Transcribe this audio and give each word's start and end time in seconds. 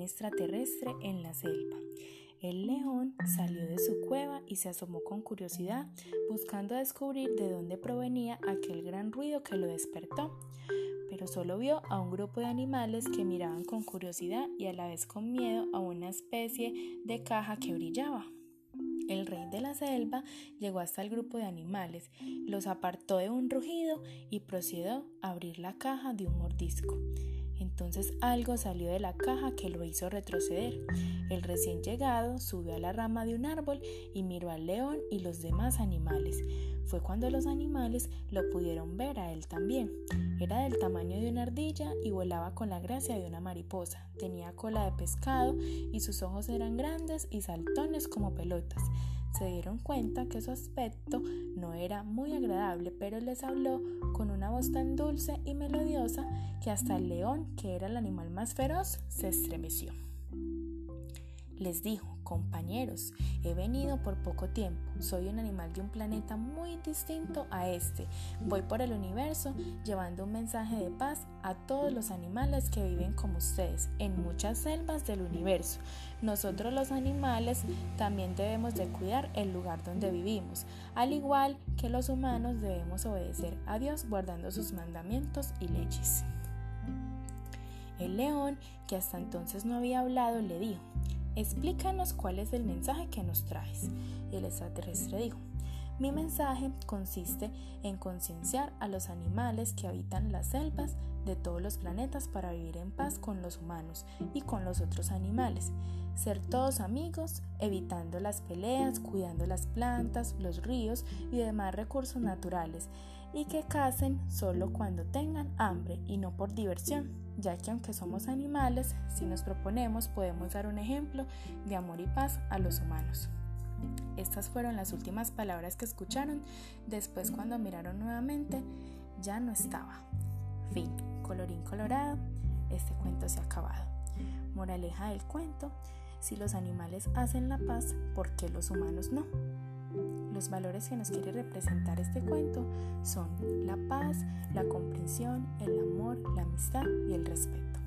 extraterrestre 0.00 0.94
en 1.02 1.22
la 1.22 1.34
selva. 1.34 1.76
El 2.40 2.66
león 2.66 3.14
salió 3.36 3.66
de 3.66 3.78
su 3.78 4.00
cueva 4.06 4.42
y 4.46 4.56
se 4.56 4.68
asomó 4.68 5.02
con 5.02 5.22
curiosidad, 5.22 5.86
buscando 6.30 6.74
descubrir 6.74 7.34
de 7.34 7.50
dónde 7.50 7.76
provenía 7.76 8.38
aquel 8.46 8.82
gran 8.82 9.10
ruido 9.10 9.42
que 9.42 9.56
lo 9.56 9.66
despertó. 9.66 10.38
Pero 11.08 11.26
solo 11.26 11.58
vio 11.58 11.82
a 11.88 12.00
un 12.00 12.10
grupo 12.10 12.40
de 12.40 12.46
animales 12.46 13.06
que 13.08 13.24
miraban 13.24 13.64
con 13.64 13.82
curiosidad 13.82 14.48
y 14.58 14.66
a 14.66 14.72
la 14.72 14.88
vez 14.88 15.06
con 15.06 15.32
miedo 15.32 15.66
a 15.72 15.80
una 15.80 16.08
especie 16.08 17.00
de 17.04 17.22
caja 17.22 17.56
que 17.56 17.72
brillaba. 17.72 18.26
El 19.08 19.26
rey 19.26 19.48
de 19.50 19.60
la 19.60 19.74
selva 19.74 20.24
llegó 20.58 20.80
hasta 20.80 21.02
el 21.02 21.10
grupo 21.10 21.38
de 21.38 21.44
animales, 21.44 22.10
los 22.46 22.66
apartó 22.66 23.18
de 23.18 23.30
un 23.30 23.48
rugido 23.48 24.02
y 24.30 24.40
procedió 24.40 25.06
a 25.22 25.30
abrir 25.30 25.58
la 25.58 25.78
caja 25.78 26.12
de 26.12 26.26
un 26.26 26.38
mordisco. 26.38 26.98
Entonces 27.58 28.12
algo 28.20 28.56
salió 28.56 28.90
de 28.90 29.00
la 29.00 29.14
caja 29.14 29.54
que 29.56 29.70
lo 29.70 29.84
hizo 29.84 30.08
retroceder. 30.08 30.80
El 31.30 31.42
recién 31.42 31.82
llegado 31.82 32.38
subió 32.38 32.74
a 32.74 32.78
la 32.78 32.92
rama 32.92 33.24
de 33.24 33.34
un 33.34 33.46
árbol 33.46 33.80
y 34.14 34.22
miró 34.22 34.50
al 34.50 34.66
león 34.66 34.98
y 35.10 35.20
los 35.20 35.42
demás 35.42 35.80
animales. 35.80 36.42
Fue 36.84 37.00
cuando 37.00 37.28
los 37.30 37.46
animales 37.46 38.10
lo 38.30 38.48
pudieron 38.50 38.96
ver 38.96 39.18
a 39.18 39.32
él 39.32 39.46
también. 39.48 39.90
Era 40.38 40.60
del 40.60 40.78
tamaño 40.78 41.18
de 41.18 41.28
una 41.28 41.42
ardilla 41.42 41.92
y 42.04 42.10
volaba 42.10 42.54
con 42.54 42.70
la 42.70 42.78
gracia 42.78 43.18
de 43.18 43.26
una 43.26 43.40
mariposa. 43.40 44.08
Tenía 44.18 44.52
cola 44.52 44.84
de 44.84 44.92
pescado 44.92 45.56
y 45.58 46.00
sus 46.00 46.22
ojos 46.22 46.48
eran 46.48 46.76
grandes 46.76 47.26
y 47.30 47.42
saltones 47.42 48.06
como 48.06 48.34
pelotas 48.34 48.82
se 49.36 49.46
dieron 49.46 49.78
cuenta 49.78 50.26
que 50.26 50.40
su 50.40 50.50
aspecto 50.50 51.20
no 51.56 51.74
era 51.74 52.02
muy 52.02 52.32
agradable, 52.32 52.90
pero 52.90 53.20
les 53.20 53.42
habló 53.42 53.82
con 54.14 54.30
una 54.30 54.50
voz 54.50 54.72
tan 54.72 54.96
dulce 54.96 55.40
y 55.44 55.54
melodiosa 55.54 56.26
que 56.62 56.70
hasta 56.70 56.96
el 56.96 57.08
león, 57.08 57.54
que 57.56 57.74
era 57.74 57.86
el 57.86 57.96
animal 57.96 58.30
más 58.30 58.54
feroz, 58.54 59.00
se 59.08 59.28
estremeció. 59.28 59.92
Les 61.58 61.82
dijo, 61.82 62.16
compañeros, 62.22 63.14
he 63.44 63.54
venido 63.54 64.02
por 64.02 64.16
poco 64.16 64.48
tiempo, 64.48 64.80
soy 64.98 65.28
un 65.28 65.38
animal 65.38 65.72
de 65.72 65.80
un 65.80 65.88
planeta 65.88 66.36
muy 66.36 66.76
distinto 66.84 67.46
a 67.50 67.68
este, 67.68 68.06
voy 68.40 68.62
por 68.62 68.82
el 68.82 68.92
universo 68.92 69.54
llevando 69.84 70.24
un 70.24 70.32
mensaje 70.32 70.76
de 70.76 70.90
paz 70.90 71.26
a 71.42 71.54
todos 71.54 71.92
los 71.92 72.10
animales 72.10 72.68
que 72.68 72.86
viven 72.86 73.12
como 73.14 73.38
ustedes 73.38 73.88
en 74.00 74.20
muchas 74.22 74.58
selvas 74.58 75.06
del 75.06 75.22
universo. 75.22 75.78
Nosotros 76.20 76.72
los 76.72 76.90
animales 76.90 77.62
también 77.96 78.34
debemos 78.34 78.74
de 78.74 78.88
cuidar 78.88 79.30
el 79.34 79.52
lugar 79.52 79.82
donde 79.84 80.10
vivimos, 80.10 80.66
al 80.94 81.12
igual 81.12 81.56
que 81.76 81.88
los 81.88 82.08
humanos 82.08 82.60
debemos 82.60 83.06
obedecer 83.06 83.56
a 83.66 83.78
Dios 83.78 84.08
guardando 84.08 84.50
sus 84.50 84.72
mandamientos 84.72 85.52
y 85.60 85.68
leyes. 85.68 86.24
El 87.98 88.18
león, 88.18 88.58
que 88.86 88.96
hasta 88.96 89.16
entonces 89.16 89.64
no 89.64 89.76
había 89.76 90.00
hablado, 90.00 90.42
le 90.42 90.58
dijo, 90.58 90.80
explícanos 91.36 92.12
cuál 92.14 92.38
es 92.38 92.52
el 92.52 92.64
mensaje 92.64 93.08
que 93.08 93.22
nos 93.22 93.44
traes. 93.44 93.88
Y 94.32 94.36
el 94.36 94.44
extraterrestre 94.44 95.22
dijo, 95.22 95.38
mi 95.98 96.12
mensaje 96.12 96.70
consiste 96.86 97.50
en 97.82 97.96
concienciar 97.96 98.72
a 98.80 98.88
los 98.88 99.08
animales 99.08 99.72
que 99.72 99.86
habitan 99.86 100.32
las 100.32 100.48
selvas 100.48 100.96
de 101.24 101.36
todos 101.36 101.60
los 101.60 101.78
planetas 101.78 102.28
para 102.28 102.52
vivir 102.52 102.76
en 102.76 102.90
paz 102.90 103.18
con 103.18 103.42
los 103.42 103.58
humanos 103.58 104.06
y 104.34 104.42
con 104.42 104.64
los 104.64 104.80
otros 104.80 105.10
animales. 105.10 105.72
Ser 106.14 106.40
todos 106.40 106.80
amigos, 106.80 107.42
evitando 107.58 108.20
las 108.20 108.40
peleas, 108.40 109.00
cuidando 109.00 109.46
las 109.46 109.66
plantas, 109.66 110.34
los 110.38 110.62
ríos 110.62 111.04
y 111.32 111.38
demás 111.38 111.74
recursos 111.74 112.22
naturales, 112.22 112.88
y 113.34 113.44
que 113.44 113.64
cacen 113.64 114.20
solo 114.30 114.72
cuando 114.72 115.04
tengan 115.04 115.52
hambre 115.58 116.00
y 116.06 116.16
no 116.16 116.30
por 116.36 116.54
diversión 116.54 117.26
ya 117.38 117.56
que 117.56 117.70
aunque 117.70 117.92
somos 117.92 118.28
animales, 118.28 118.94
si 119.14 119.26
nos 119.26 119.42
proponemos 119.42 120.08
podemos 120.08 120.52
dar 120.52 120.66
un 120.66 120.78
ejemplo 120.78 121.26
de 121.66 121.76
amor 121.76 122.00
y 122.00 122.06
paz 122.06 122.40
a 122.50 122.58
los 122.58 122.80
humanos. 122.80 123.28
Estas 124.16 124.48
fueron 124.48 124.76
las 124.76 124.92
últimas 124.92 125.30
palabras 125.30 125.76
que 125.76 125.84
escucharon. 125.84 126.42
Después 126.86 127.30
cuando 127.30 127.58
miraron 127.58 127.98
nuevamente, 127.98 128.62
ya 129.22 129.40
no 129.40 129.52
estaba. 129.52 130.00
Fin. 130.72 130.90
Colorín 131.26 131.60
colorado, 131.62 132.18
este 132.70 132.94
cuento 133.02 133.28
se 133.28 133.40
ha 133.40 133.42
acabado. 133.42 133.84
Moraleja 134.54 135.08
del 135.08 135.22
cuento, 135.24 135.72
si 136.20 136.36
los 136.36 136.54
animales 136.54 137.08
hacen 137.14 137.48
la 137.48 137.58
paz, 137.58 137.94
¿por 138.14 138.30
qué 138.36 138.48
los 138.48 138.70
humanos 138.70 139.10
no? 139.10 139.26
Los 140.32 140.50
valores 140.50 140.88
que 140.88 140.96
nos 140.96 141.10
quiere 141.10 141.32
representar 141.32 141.98
este 142.00 142.20
cuento 142.20 142.64
son 143.02 143.28
la 143.66 143.76
paz, 143.88 144.18
la 144.54 144.64
comprensión, 144.64 145.46
el 145.60 145.80
amor, 145.80 146.18
la 146.36 146.42
amistad 146.42 146.84
y 147.08 147.14
el 147.14 147.26
respeto. 147.26 147.80